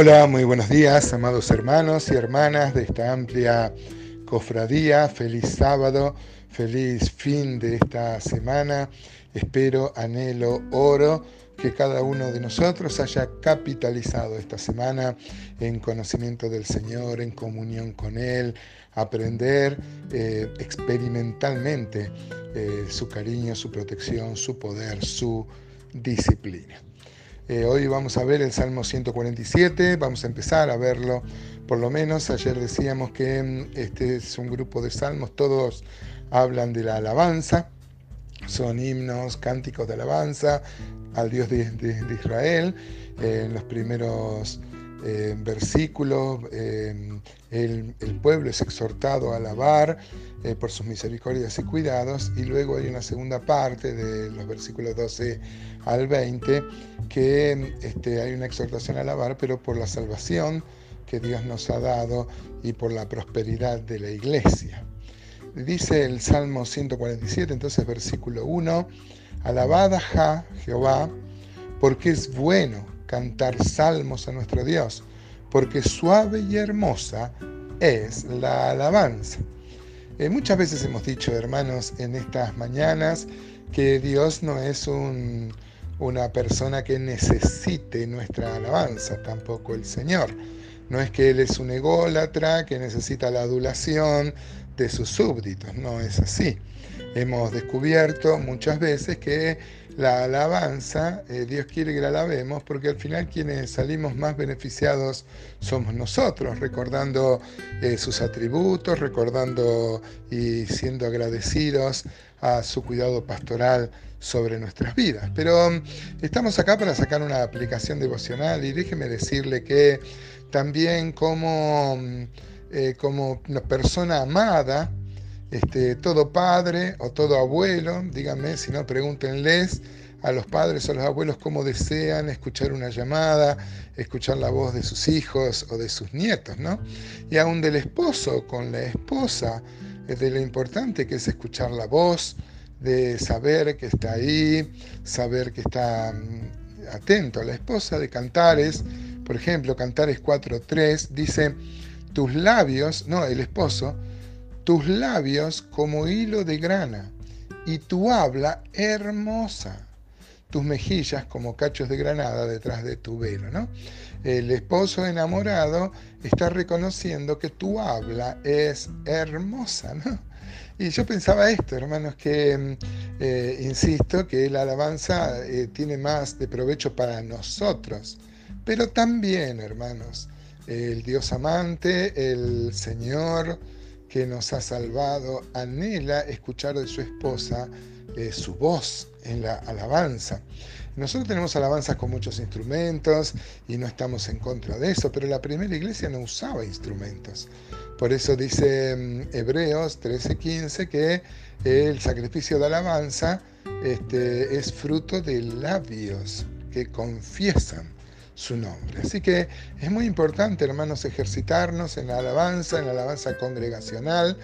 Hola, 0.00 0.26
muy 0.26 0.44
buenos 0.44 0.70
días, 0.70 1.12
amados 1.12 1.50
hermanos 1.50 2.10
y 2.10 2.14
hermanas 2.14 2.72
de 2.72 2.84
esta 2.84 3.12
amplia 3.12 3.70
cofradía. 4.24 5.06
Feliz 5.08 5.46
sábado, 5.58 6.14
feliz 6.48 7.10
fin 7.10 7.58
de 7.58 7.74
esta 7.74 8.18
semana. 8.18 8.88
Espero, 9.34 9.92
anhelo, 9.94 10.62
oro 10.70 11.22
que 11.58 11.74
cada 11.74 12.00
uno 12.00 12.32
de 12.32 12.40
nosotros 12.40 12.98
haya 12.98 13.28
capitalizado 13.42 14.38
esta 14.38 14.56
semana 14.56 15.18
en 15.60 15.80
conocimiento 15.80 16.48
del 16.48 16.64
Señor, 16.64 17.20
en 17.20 17.32
comunión 17.32 17.92
con 17.92 18.16
Él, 18.16 18.54
aprender 18.94 19.76
eh, 20.12 20.50
experimentalmente 20.60 22.10
eh, 22.54 22.86
su 22.88 23.06
cariño, 23.06 23.54
su 23.54 23.70
protección, 23.70 24.34
su 24.34 24.58
poder, 24.58 25.04
su 25.04 25.46
disciplina. 25.92 26.80
Eh, 27.50 27.64
hoy 27.64 27.88
vamos 27.88 28.16
a 28.16 28.22
ver 28.22 28.42
el 28.42 28.52
Salmo 28.52 28.84
147, 28.84 29.96
vamos 29.96 30.22
a 30.22 30.28
empezar 30.28 30.70
a 30.70 30.76
verlo 30.76 31.24
por 31.66 31.80
lo 31.80 31.90
menos. 31.90 32.30
Ayer 32.30 32.56
decíamos 32.56 33.10
que 33.10 33.42
mm, 33.42 33.76
este 33.76 34.14
es 34.14 34.38
un 34.38 34.46
grupo 34.46 34.80
de 34.80 34.92
salmos, 34.92 35.34
todos 35.34 35.82
hablan 36.30 36.72
de 36.72 36.84
la 36.84 36.98
alabanza, 36.98 37.68
son 38.46 38.78
himnos, 38.78 39.36
cánticos 39.36 39.88
de 39.88 39.94
alabanza 39.94 40.62
al 41.16 41.30
Dios 41.30 41.48
de, 41.48 41.72
Israel. 42.22 42.72
Eh, 43.20 43.46
en 43.46 43.54
los 43.54 43.64
primeros 43.64 44.60
eh, 45.04 45.34
versículos, 45.38 46.40
el, 47.50 47.94
pueblo 48.22 48.50
es 48.50 48.60
exhortado 48.60 49.32
a 49.32 49.36
alabar 49.36 49.98
por 50.58 50.70
sus 50.70 50.86
misericordias 50.86 51.58
y 51.58 51.62
cuidados, 51.64 52.32
y 52.36 52.44
luego 52.44 52.76
hay 52.76 52.86
una 52.86 53.02
segunda 53.02 53.40
parte 53.40 53.92
de 53.92 54.30
los 54.30 54.46
versículos 54.46 54.96
12 54.96 55.40
al 55.84 56.06
20 56.06 56.64
que 57.08 57.74
este, 57.82 58.20
hay 58.20 58.34
una 58.34 58.46
exhortación 58.46 58.96
a 58.98 59.00
alabar, 59.00 59.36
pero 59.36 59.62
por 59.62 59.76
la 59.76 59.86
salvación 59.86 60.62
que 61.06 61.18
Dios 61.18 61.44
nos 61.44 61.68
ha 61.70 61.80
dado 61.80 62.28
y 62.62 62.72
por 62.72 62.92
la 62.92 63.08
prosperidad 63.08 63.80
de 63.80 63.98
la 63.98 64.10
iglesia. 64.10 64.84
Dice 65.56 66.04
el 66.04 66.20
Salmo 66.20 66.64
147, 66.64 67.52
entonces 67.52 67.84
versículo 67.84 68.44
1, 68.44 68.88
Alabad 69.42 69.94
a 69.94 70.44
Jehová, 70.64 71.10
porque 71.80 72.10
es 72.10 72.32
bueno 72.36 72.86
cantar 73.10 73.60
salmos 73.64 74.28
a 74.28 74.32
nuestro 74.32 74.64
Dios, 74.64 75.02
porque 75.50 75.82
suave 75.82 76.44
y 76.48 76.56
hermosa 76.56 77.32
es 77.80 78.22
la 78.22 78.70
alabanza. 78.70 79.40
Eh, 80.20 80.28
muchas 80.28 80.56
veces 80.56 80.84
hemos 80.84 81.04
dicho, 81.04 81.32
hermanos, 81.32 81.92
en 81.98 82.14
estas 82.14 82.56
mañanas, 82.56 83.26
que 83.72 83.98
Dios 83.98 84.44
no 84.44 84.60
es 84.62 84.86
un, 84.86 85.52
una 85.98 86.32
persona 86.32 86.84
que 86.84 87.00
necesite 87.00 88.06
nuestra 88.06 88.54
alabanza, 88.54 89.20
tampoco 89.24 89.74
el 89.74 89.84
Señor. 89.84 90.30
No 90.88 91.00
es 91.00 91.10
que 91.10 91.30
Él 91.30 91.40
es 91.40 91.58
un 91.58 91.72
ególatra 91.72 92.64
que 92.64 92.78
necesita 92.78 93.28
la 93.32 93.40
adulación 93.40 94.32
de 94.76 94.88
sus 94.88 95.08
súbditos, 95.08 95.74
no 95.74 96.00
es 96.00 96.20
así. 96.20 96.58
Hemos 97.14 97.52
descubierto 97.52 98.38
muchas 98.38 98.78
veces 98.78 99.18
que 99.18 99.58
la 99.96 100.24
alabanza, 100.24 101.22
eh, 101.28 101.44
Dios 101.44 101.66
quiere 101.66 101.92
que 101.92 102.00
la 102.00 102.08
alabemos 102.08 102.62
porque 102.62 102.88
al 102.88 102.96
final 102.96 103.28
quienes 103.28 103.72
salimos 103.72 104.14
más 104.14 104.36
beneficiados 104.36 105.24
somos 105.58 105.92
nosotros, 105.92 106.60
recordando 106.60 107.40
eh, 107.82 107.98
sus 107.98 108.22
atributos, 108.22 109.00
recordando 109.00 110.00
y 110.30 110.66
siendo 110.66 111.06
agradecidos 111.06 112.04
a 112.40 112.62
su 112.62 112.82
cuidado 112.82 113.24
pastoral 113.24 113.90
sobre 114.20 114.58
nuestras 114.60 114.94
vidas. 114.94 115.30
Pero 115.34 115.66
um, 115.66 115.82
estamos 116.22 116.58
acá 116.58 116.78
para 116.78 116.94
sacar 116.94 117.22
una 117.22 117.42
aplicación 117.42 117.98
devocional 117.98 118.64
y 118.64 118.72
déjeme 118.72 119.08
decirle 119.08 119.64
que 119.64 120.00
también 120.50 121.12
como, 121.12 121.94
um, 121.94 122.28
eh, 122.70 122.94
como 122.96 123.42
una 123.48 123.62
persona 123.62 124.22
amada, 124.22 124.92
este, 125.50 125.96
todo 125.96 126.32
padre 126.32 126.94
o 126.98 127.10
todo 127.10 127.38
abuelo, 127.38 128.02
díganme, 128.12 128.56
si 128.56 128.70
no, 128.70 128.86
pregúntenles 128.86 129.82
a 130.22 130.32
los 130.32 130.46
padres 130.46 130.88
o 130.88 130.92
a 130.92 130.94
los 130.96 131.04
abuelos 131.04 131.38
cómo 131.38 131.64
desean 131.64 132.28
escuchar 132.28 132.72
una 132.72 132.90
llamada, 132.90 133.56
escuchar 133.96 134.36
la 134.36 134.50
voz 134.50 134.74
de 134.74 134.82
sus 134.82 135.08
hijos 135.08 135.66
o 135.70 135.78
de 135.78 135.88
sus 135.88 136.12
nietos, 136.12 136.58
¿no? 136.58 136.78
Y 137.30 137.38
aún 137.38 137.60
del 137.60 137.76
esposo 137.76 138.46
con 138.46 138.70
la 138.72 138.82
esposa, 138.82 139.62
de 140.06 140.30
lo 140.30 140.40
importante 140.40 141.06
que 141.06 141.16
es 141.16 141.28
escuchar 141.28 141.70
la 141.70 141.86
voz, 141.86 142.36
de 142.80 143.18
saber 143.18 143.76
que 143.76 143.86
está 143.86 144.12
ahí, 144.12 144.72
saber 145.04 145.52
que 145.52 145.60
está 145.60 146.12
mm, 146.12 146.88
atento 146.92 147.40
a 147.40 147.44
la 147.44 147.54
esposa, 147.54 147.98
de 147.98 148.08
Cantares, 148.08 148.82
por 149.24 149.36
ejemplo, 149.36 149.76
Cantares 149.76 150.22
4.3 150.22 151.10
dice, 151.10 151.54
tus 152.12 152.34
labios, 152.34 153.06
no, 153.06 153.24
el 153.24 153.38
esposo, 153.38 153.94
tus 154.70 154.86
labios 154.86 155.62
como 155.62 156.06
hilo 156.06 156.44
de 156.44 156.56
grana 156.58 157.10
y 157.66 157.78
tu 157.78 158.08
habla 158.08 158.62
hermosa, 158.72 159.88
tus 160.48 160.62
mejillas 160.62 161.24
como 161.24 161.56
cachos 161.56 161.88
de 161.88 161.96
granada 161.96 162.46
detrás 162.46 162.84
de 162.84 162.96
tu 162.96 163.18
velo, 163.18 163.50
¿no? 163.50 163.68
El 164.22 164.48
esposo 164.52 165.04
enamorado 165.04 165.90
está 166.22 166.50
reconociendo 166.50 167.36
que 167.36 167.48
tu 167.48 167.80
habla 167.80 168.38
es 168.44 168.88
hermosa, 169.06 169.92
¿no? 169.92 170.20
Y 170.78 170.90
yo 170.90 171.04
pensaba 171.04 171.50
esto, 171.50 171.74
hermanos, 171.76 172.14
que, 172.14 172.56
mm, 172.56 172.76
eh, 173.18 173.58
insisto, 173.62 174.28
que 174.28 174.48
la 174.50 174.62
alabanza 174.62 175.44
eh, 175.48 175.66
tiene 175.66 175.98
más 175.98 176.38
de 176.38 176.46
provecho 176.46 176.94
para 176.94 177.20
nosotros, 177.22 178.18
pero 178.64 178.88
también, 178.90 179.58
hermanos, 179.58 180.28
el 180.68 181.02
Dios 181.02 181.32
amante, 181.32 182.30
el 182.30 182.72
Señor 182.72 183.58
que 184.10 184.26
nos 184.26 184.52
ha 184.52 184.60
salvado, 184.60 185.40
anhela 185.54 186.20
escuchar 186.22 186.76
de 186.76 186.86
su 186.86 187.00
esposa 187.00 187.68
eh, 188.16 188.32
su 188.32 188.56
voz 188.56 189.08
en 189.22 189.42
la 189.42 189.54
alabanza. 189.60 190.42
Nosotros 190.96 191.28
tenemos 191.28 191.54
alabanzas 191.54 191.94
con 191.94 192.10
muchos 192.10 192.40
instrumentos 192.40 193.34
y 193.68 193.78
no 193.78 193.86
estamos 193.86 194.28
en 194.28 194.40
contra 194.40 194.76
de 194.78 194.90
eso, 194.90 195.12
pero 195.12 195.28
la 195.28 195.40
primera 195.40 195.74
iglesia 195.74 196.08
no 196.08 196.18
usaba 196.18 196.64
instrumentos. 196.64 197.48
Por 197.98 198.12
eso 198.12 198.34
dice 198.34 198.96
mm, 198.96 199.36
Hebreos 199.36 200.00
13:15 200.00 200.88
que 200.88 201.22
el 201.64 202.00
sacrificio 202.00 202.58
de 202.58 202.66
alabanza 202.66 203.40
este, 203.84 204.56
es 204.56 204.72
fruto 204.72 205.22
de 205.22 205.40
labios 205.40 206.44
que 206.72 206.90
confiesan 206.90 207.99
su 208.40 208.56
nombre. 208.56 209.00
Así 209.02 209.20
que 209.20 209.48
es 209.80 209.90
muy 209.90 210.06
importante, 210.06 210.64
hermanos, 210.64 211.04
ejercitarnos 211.04 211.98
en 211.98 212.06
la 212.06 212.18
alabanza, 212.18 212.78
en 212.78 212.86
la 212.86 212.92
alabanza 212.92 213.36
congregacional, 213.36 214.38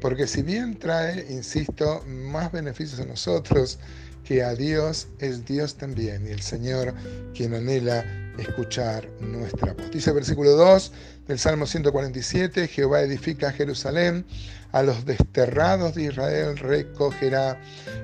porque 0.00 0.26
si 0.26 0.42
bien 0.42 0.78
trae, 0.78 1.26
insisto, 1.28 2.02
más 2.06 2.50
beneficios 2.50 2.98
a 3.00 3.04
nosotros 3.04 3.78
que 4.24 4.42
a 4.42 4.54
Dios, 4.54 5.08
es 5.18 5.44
Dios 5.44 5.76
también, 5.76 6.26
y 6.26 6.30
el 6.30 6.40
Señor 6.40 6.94
quien 7.34 7.54
anhela 7.54 8.21
escuchar 8.38 9.08
nuestra 9.20 9.72
voz. 9.74 9.90
Dice 9.90 10.10
el 10.10 10.16
versículo 10.16 10.52
2 10.52 10.92
del 11.28 11.38
Salmo 11.38 11.66
147, 11.66 12.68
Jehová 12.68 13.00
edifica 13.00 13.52
Jerusalén, 13.52 14.24
a 14.72 14.82
los 14.82 15.04
desterrados 15.04 15.94
de 15.94 16.04
Israel 16.04 16.56
recogerá, 16.56 17.60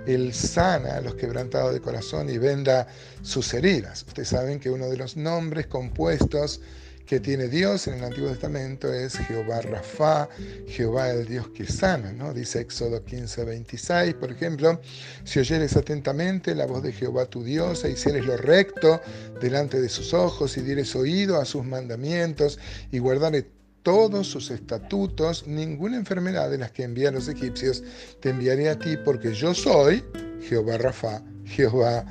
el 0.06 0.34
sana 0.34 0.96
a 0.96 1.00
los 1.00 1.14
quebrantados 1.14 1.72
de 1.72 1.80
corazón 1.80 2.28
y 2.28 2.38
venda 2.38 2.86
sus 3.22 3.52
heridas. 3.54 4.04
Ustedes 4.06 4.28
saben 4.28 4.60
que 4.60 4.70
uno 4.70 4.88
de 4.88 4.96
los 4.96 5.16
nombres 5.16 5.66
compuestos 5.66 6.60
que 7.08 7.20
tiene 7.20 7.48
Dios 7.48 7.86
en 7.86 7.94
el 7.94 8.04
Antiguo 8.04 8.28
Testamento 8.28 8.92
es 8.92 9.16
Jehová 9.16 9.62
Rafa, 9.62 10.28
Jehová 10.66 11.08
el 11.10 11.24
Dios 11.24 11.48
que 11.48 11.64
sana, 11.64 12.12
¿no? 12.12 12.34
Dice 12.34 12.60
Éxodo 12.60 13.02
15, 13.02 13.46
26, 13.46 14.14
por 14.16 14.30
ejemplo, 14.30 14.78
si 15.24 15.38
oyeres 15.38 15.74
atentamente 15.74 16.54
la 16.54 16.66
voz 16.66 16.82
de 16.82 16.92
Jehová 16.92 17.24
tu 17.24 17.42
Dios 17.42 17.82
e 17.86 17.92
hicieres 17.92 18.26
lo 18.26 18.36
recto 18.36 19.00
delante 19.40 19.80
de 19.80 19.88
sus 19.88 20.12
ojos 20.12 20.58
y 20.58 20.60
dieres 20.60 20.94
oído 20.94 21.40
a 21.40 21.46
sus 21.46 21.64
mandamientos 21.64 22.58
y 22.92 22.98
guardares 22.98 23.46
todos 23.82 24.26
sus 24.26 24.50
estatutos, 24.50 25.46
ninguna 25.46 25.96
enfermedad 25.96 26.50
de 26.50 26.58
las 26.58 26.72
que 26.72 26.82
envían 26.82 27.14
los 27.14 27.28
egipcios 27.28 27.82
te 28.20 28.28
enviaré 28.28 28.68
a 28.68 28.78
ti, 28.78 28.98
porque 29.02 29.32
yo 29.32 29.54
soy 29.54 30.04
Jehová 30.46 30.76
Rafa, 30.76 31.22
Jehová 31.46 32.04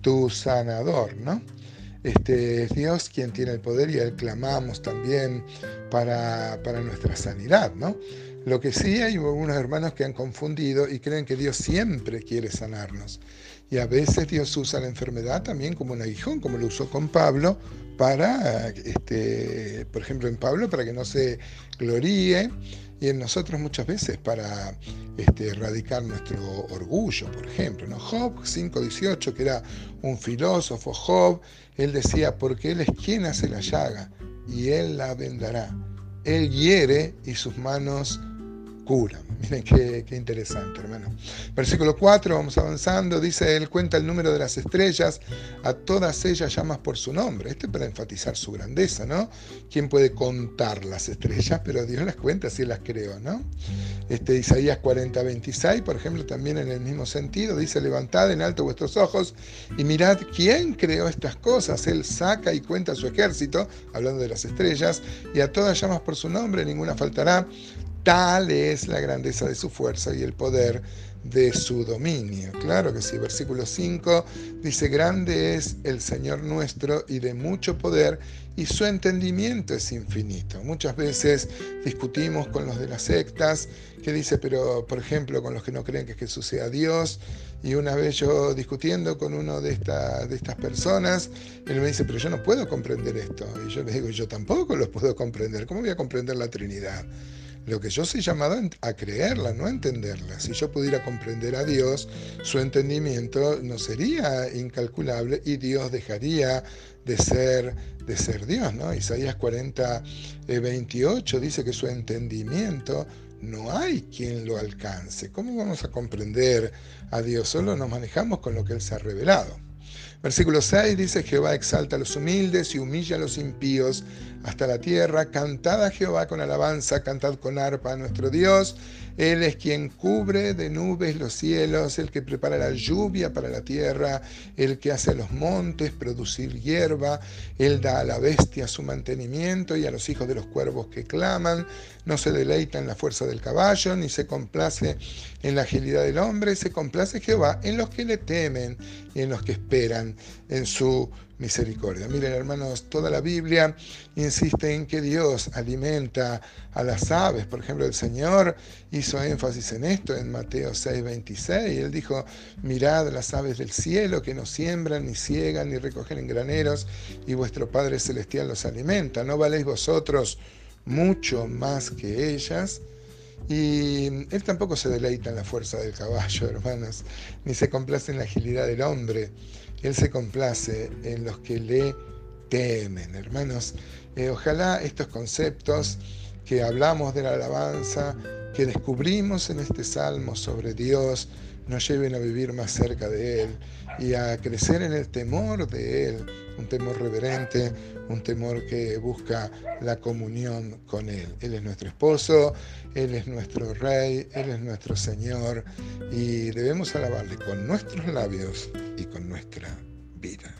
tu 0.00 0.30
sanador, 0.30 1.14
¿no? 1.18 1.42
Este, 2.08 2.62
es 2.62 2.70
Dios 2.70 3.10
quien 3.10 3.32
tiene 3.32 3.52
el 3.52 3.60
poder 3.60 3.90
y 3.90 3.98
Él 3.98 4.14
clamamos 4.14 4.80
también 4.80 5.44
para, 5.90 6.58
para 6.62 6.80
nuestra 6.80 7.14
sanidad, 7.14 7.74
¿no? 7.74 7.96
Lo 8.46 8.60
que 8.60 8.72
sí 8.72 9.02
hay 9.02 9.14
algunos 9.16 9.56
hermanos 9.56 9.92
que 9.92 10.04
han 10.04 10.14
confundido 10.14 10.88
y 10.88 11.00
creen 11.00 11.26
que 11.26 11.36
Dios 11.36 11.56
siempre 11.56 12.22
quiere 12.22 12.50
sanarnos. 12.50 13.20
Y 13.70 13.76
a 13.76 13.86
veces 13.86 14.26
Dios 14.28 14.56
usa 14.56 14.80
la 14.80 14.86
enfermedad 14.86 15.42
también 15.42 15.74
como 15.74 15.92
un 15.92 16.00
aguijón, 16.00 16.40
como 16.40 16.56
lo 16.56 16.66
usó 16.68 16.88
con 16.88 17.08
Pablo, 17.08 17.58
para, 17.98 18.68
este, 18.68 19.84
por 19.92 20.00
ejemplo, 20.00 20.28
en 20.28 20.36
Pablo, 20.36 20.70
para 20.70 20.86
que 20.86 20.94
no 20.94 21.04
se 21.04 21.38
gloríe 21.78 22.50
y 23.00 23.08
en 23.08 23.18
nosotros 23.18 23.60
muchas 23.60 23.86
veces 23.86 24.18
para 24.18 24.76
este, 25.16 25.48
erradicar 25.48 26.02
nuestro 26.02 26.38
orgullo, 26.70 27.30
por 27.32 27.46
ejemplo. 27.46 27.86
¿no? 27.86 27.98
Job 27.98 28.36
5.18, 28.42 29.32
que 29.34 29.42
era 29.42 29.62
un 30.02 30.18
filósofo, 30.18 30.92
Job, 30.92 31.40
él 31.76 31.92
decía, 31.92 32.36
porque 32.36 32.72
él 32.72 32.80
es 32.80 32.88
quien 33.04 33.24
hace 33.24 33.48
la 33.48 33.60
llaga, 33.60 34.10
y 34.48 34.70
Él 34.70 34.96
la 34.96 35.14
vendará. 35.14 35.70
Él 36.24 36.50
hiere 36.50 37.14
y 37.24 37.34
sus 37.34 37.56
manos 37.58 38.20
curan. 38.88 39.20
Miren 39.42 39.62
qué, 39.62 40.16
interesante, 40.16 40.80
hermano. 40.80 41.14
Versículo 41.54 41.94
4, 41.94 42.34
vamos 42.34 42.56
avanzando, 42.56 43.20
dice, 43.20 43.54
Él 43.54 43.68
cuenta 43.68 43.98
el 43.98 44.06
número 44.06 44.32
de 44.32 44.38
las 44.38 44.56
estrellas, 44.56 45.20
a 45.62 45.74
todas 45.74 46.24
ellas 46.24 46.54
llamas 46.54 46.78
por 46.78 46.96
su 46.96 47.12
nombre. 47.12 47.50
Este 47.50 47.68
para 47.68 47.84
enfatizar 47.84 48.34
su 48.34 48.52
grandeza, 48.52 49.04
¿no? 49.04 49.28
¿Quién 49.70 49.90
puede 49.90 50.12
contar 50.12 50.86
las 50.86 51.10
estrellas? 51.10 51.60
Pero 51.62 51.84
Dios 51.84 52.02
las 52.04 52.16
cuenta 52.16 52.48
si 52.48 52.64
las 52.64 52.78
creó, 52.78 53.20
¿no? 53.20 53.42
Este, 54.08 54.36
Isaías 54.38 54.78
40, 54.78 55.22
26, 55.22 55.82
por 55.82 55.96
ejemplo, 55.96 56.24
también 56.24 56.56
en 56.56 56.70
el 56.70 56.80
mismo 56.80 57.04
sentido, 57.04 57.58
dice, 57.58 57.82
levantad 57.82 58.32
en 58.32 58.40
alto 58.40 58.64
vuestros 58.64 58.96
ojos 58.96 59.34
y 59.76 59.84
mirad 59.84 60.18
quién 60.34 60.72
creó 60.72 61.08
estas 61.08 61.36
cosas. 61.36 61.86
Él 61.86 62.04
saca 62.06 62.54
y 62.54 62.60
cuenta 62.60 62.94
su 62.94 63.06
ejército, 63.06 63.68
hablando 63.92 64.22
de 64.22 64.28
las 64.28 64.46
estrellas, 64.46 65.02
y 65.34 65.40
a 65.40 65.52
todas 65.52 65.78
llamas 65.78 66.00
por 66.00 66.16
su 66.16 66.30
nombre, 66.30 66.64
ninguna 66.64 66.94
faltará. 66.94 67.46
Tal 68.02 68.50
es 68.50 68.88
la 68.88 69.00
grandeza 69.00 69.46
de 69.46 69.54
su 69.54 69.68
fuerza 69.70 70.14
y 70.14 70.22
el 70.22 70.32
poder 70.32 70.82
de 71.24 71.52
su 71.52 71.84
dominio. 71.84 72.52
Claro 72.60 72.92
que 72.94 73.02
sí, 73.02 73.18
versículo 73.18 73.66
5 73.66 74.24
dice, 74.62 74.88
grande 74.88 75.54
es 75.54 75.76
el 75.84 76.00
Señor 76.00 76.42
nuestro 76.42 77.04
y 77.08 77.18
de 77.18 77.34
mucho 77.34 77.76
poder 77.76 78.18
y 78.56 78.66
su 78.66 78.84
entendimiento 78.84 79.74
es 79.74 79.92
infinito. 79.92 80.62
Muchas 80.64 80.96
veces 80.96 81.48
discutimos 81.84 82.48
con 82.48 82.66
los 82.66 82.78
de 82.78 82.88
las 82.88 83.02
sectas 83.02 83.68
que 84.02 84.12
dice, 84.12 84.38
pero 84.38 84.86
por 84.86 84.98
ejemplo 84.98 85.42
con 85.42 85.54
los 85.54 85.62
que 85.62 85.72
no 85.72 85.84
creen 85.84 86.06
que 86.06 86.14
Jesús 86.14 86.46
sea 86.46 86.68
Dios, 86.68 87.20
y 87.62 87.74
una 87.74 87.94
vez 87.96 88.16
yo 88.16 88.54
discutiendo 88.54 89.18
con 89.18 89.34
uno 89.34 89.60
de, 89.60 89.76
de 89.76 90.34
estas 90.34 90.54
personas, 90.56 91.28
él 91.66 91.80
me 91.80 91.88
dice, 91.88 92.04
pero 92.04 92.18
yo 92.18 92.30
no 92.30 92.42
puedo 92.42 92.68
comprender 92.68 93.16
esto. 93.16 93.46
Y 93.66 93.70
yo 93.72 93.82
le 93.82 93.92
digo, 93.92 94.08
yo 94.10 94.28
tampoco 94.28 94.76
lo 94.76 94.88
puedo 94.90 95.16
comprender. 95.16 95.66
¿Cómo 95.66 95.80
voy 95.80 95.90
a 95.90 95.96
comprender 95.96 96.36
la 96.36 96.48
Trinidad? 96.48 97.04
Lo 97.68 97.80
que 97.80 97.90
yo 97.90 98.06
soy 98.06 98.22
llamado 98.22 98.58
a 98.80 98.92
creerla, 98.94 99.52
no 99.52 99.66
a 99.66 99.70
entenderla. 99.70 100.40
Si 100.40 100.52
yo 100.54 100.72
pudiera 100.72 101.04
comprender 101.04 101.54
a 101.54 101.64
Dios, 101.64 102.08
su 102.42 102.58
entendimiento 102.58 103.60
no 103.62 103.78
sería 103.78 104.48
incalculable 104.54 105.42
y 105.44 105.58
Dios 105.58 105.92
dejaría 105.92 106.64
de 107.04 107.18
ser, 107.18 107.74
de 108.06 108.16
ser 108.16 108.46
Dios. 108.46 108.72
¿no? 108.72 108.94
Isaías 108.94 109.36
40, 109.36 110.02
28 110.46 111.36
eh, 111.36 111.40
dice 111.40 111.62
que 111.62 111.74
su 111.74 111.86
entendimiento 111.88 113.06
no 113.42 113.76
hay 113.76 114.00
quien 114.02 114.46
lo 114.46 114.56
alcance. 114.56 115.30
¿Cómo 115.30 115.54
vamos 115.54 115.84
a 115.84 115.90
comprender 115.90 116.72
a 117.10 117.20
Dios? 117.20 117.50
Solo 117.50 117.76
nos 117.76 117.90
manejamos 117.90 118.38
con 118.38 118.54
lo 118.54 118.64
que 118.64 118.72
Él 118.72 118.80
se 118.80 118.94
ha 118.94 118.98
revelado. 118.98 119.67
Versículo 120.20 120.60
6 120.60 120.96
dice, 120.96 121.22
Jehová 121.22 121.54
exalta 121.54 121.94
a 121.94 121.98
los 122.00 122.16
humildes 122.16 122.74
y 122.74 122.78
humilla 122.78 123.14
a 123.14 123.20
los 123.20 123.38
impíos 123.38 124.02
hasta 124.42 124.66
la 124.66 124.78
tierra. 124.78 125.30
Cantad 125.30 125.84
a 125.84 125.90
Jehová 125.90 126.26
con 126.26 126.40
alabanza, 126.40 127.04
cantad 127.04 127.36
con 127.36 127.56
arpa 127.56 127.92
a 127.92 127.96
nuestro 127.96 128.28
Dios. 128.28 128.76
Él 129.16 129.42
es 129.42 129.56
quien 129.56 129.88
cubre 129.88 130.54
de 130.54 130.70
nubes 130.70 131.16
los 131.16 131.32
cielos, 131.32 131.98
el 131.98 132.10
que 132.12 132.22
prepara 132.22 132.56
la 132.56 132.70
lluvia 132.70 133.32
para 133.32 133.48
la 133.48 133.62
tierra, 133.62 134.22
el 134.56 134.78
que 134.78 134.92
hace 134.92 135.10
a 135.10 135.14
los 135.14 135.32
montes 135.32 135.90
producir 135.90 136.60
hierba. 136.60 137.18
Él 137.58 137.80
da 137.80 138.00
a 138.00 138.04
la 138.04 138.18
bestia 138.18 138.68
su 138.68 138.84
mantenimiento 138.84 139.76
y 139.76 139.86
a 139.86 139.90
los 139.90 140.08
hijos 140.08 140.28
de 140.28 140.36
los 140.36 140.46
cuervos 140.46 140.86
que 140.86 141.04
claman. 141.04 141.66
No 142.04 142.16
se 142.16 142.30
deleita 142.30 142.78
en 142.78 142.86
la 142.86 142.94
fuerza 142.94 143.26
del 143.26 143.40
caballo, 143.40 143.96
ni 143.96 144.08
se 144.08 144.26
complace 144.26 144.96
en 145.42 145.56
la 145.56 145.62
agilidad 145.62 146.04
del 146.04 146.18
hombre. 146.18 146.54
Se 146.54 146.70
complace 146.70 147.20
Jehová 147.20 147.60
en 147.64 147.76
los 147.76 147.90
que 147.90 148.04
le 148.04 148.18
temen 148.18 148.78
y 149.18 149.22
en 149.22 149.30
los 149.30 149.42
que 149.42 149.52
esperan 149.52 150.14
en 150.48 150.64
su 150.64 151.10
misericordia. 151.38 152.08
Miren 152.08 152.32
hermanos, 152.32 152.84
toda 152.88 153.10
la 153.10 153.20
Biblia 153.20 153.74
insiste 154.14 154.74
en 154.74 154.86
que 154.86 155.00
Dios 155.00 155.50
alimenta 155.54 156.40
a 156.72 156.82
las 156.84 157.10
aves. 157.10 157.46
Por 157.46 157.60
ejemplo, 157.60 157.84
el 157.84 157.94
Señor 157.94 158.56
hizo 158.92 159.22
énfasis 159.22 159.72
en 159.72 159.84
esto 159.84 160.16
en 160.16 160.30
Mateo 160.30 160.72
6, 160.72 161.02
26. 161.02 161.78
Él 161.78 161.90
dijo, 161.90 162.24
mirad 162.62 163.10
las 163.12 163.34
aves 163.34 163.58
del 163.58 163.70
cielo 163.70 164.22
que 164.22 164.34
no 164.34 164.46
siembran, 164.46 165.06
ni 165.06 165.14
ciegan, 165.14 165.70
ni 165.70 165.78
recogen 165.78 166.18
en 166.18 166.28
graneros, 166.28 166.86
y 167.26 167.34
vuestro 167.34 167.68
Padre 167.68 167.98
Celestial 167.98 168.48
los 168.48 168.64
alimenta. 168.64 169.24
¿No 169.24 169.36
valéis 169.36 169.64
vosotros 169.64 170.38
mucho 170.84 171.46
más 171.46 171.90
que 171.90 172.34
ellas? 172.34 172.80
Y 173.48 174.06
él 174.06 174.42
tampoco 174.44 174.76
se 174.76 174.90
deleita 174.90 175.30
en 175.30 175.36
la 175.36 175.44
fuerza 175.44 175.78
del 175.78 175.92
caballo, 175.92 176.48
hermanos, 176.50 177.04
ni 177.44 177.54
se 177.54 177.70
complace 177.70 178.12
en 178.12 178.18
la 178.18 178.24
agilidad 178.24 178.66
del 178.66 178.82
hombre. 178.82 179.30
Él 179.82 179.94
se 179.94 180.10
complace 180.10 180.90
en 181.02 181.24
los 181.24 181.38
que 181.38 181.58
le 181.58 181.94
temen, 182.50 183.14
hermanos. 183.14 183.74
Eh, 184.16 184.30
ojalá 184.30 184.82
estos 184.82 185.06
conceptos 185.06 185.98
que 186.44 186.62
hablamos 186.62 187.14
de 187.14 187.22
la 187.22 187.34
alabanza, 187.34 188.16
que 188.54 188.66
descubrimos 188.66 189.50
en 189.50 189.60
este 189.60 189.84
salmo 189.84 190.34
sobre 190.34 190.74
Dios, 190.74 191.28
nos 191.68 191.86
lleven 191.86 192.14
a 192.14 192.18
vivir 192.18 192.52
más 192.52 192.72
cerca 192.72 193.08
de 193.08 193.42
Él 193.42 193.58
y 193.98 194.14
a 194.14 194.36
crecer 194.38 194.82
en 194.82 194.92
el 194.92 195.08
temor 195.08 195.68
de 195.68 196.08
Él, 196.08 196.26
un 196.58 196.66
temor 196.66 197.00
reverente, 197.00 197.72
un 198.08 198.22
temor 198.22 198.66
que 198.66 198.96
busca 198.96 199.50
la 199.80 199.96
comunión 199.96 200.80
con 200.86 201.08
Él. 201.08 201.34
Él 201.40 201.54
es 201.54 201.62
nuestro 201.62 201.88
esposo, 201.88 202.54
Él 202.94 203.14
es 203.14 203.26
nuestro 203.26 203.74
Rey, 203.74 204.28
Él 204.32 204.50
es 204.50 204.60
nuestro 204.60 204.96
Señor 204.96 205.64
y 206.10 206.50
debemos 206.50 206.94
alabarle 206.96 207.36
con 207.36 207.66
nuestros 207.66 208.06
labios 208.06 208.70
y 208.96 209.04
con 209.04 209.28
nuestra 209.28 209.68
vida. 210.20 210.54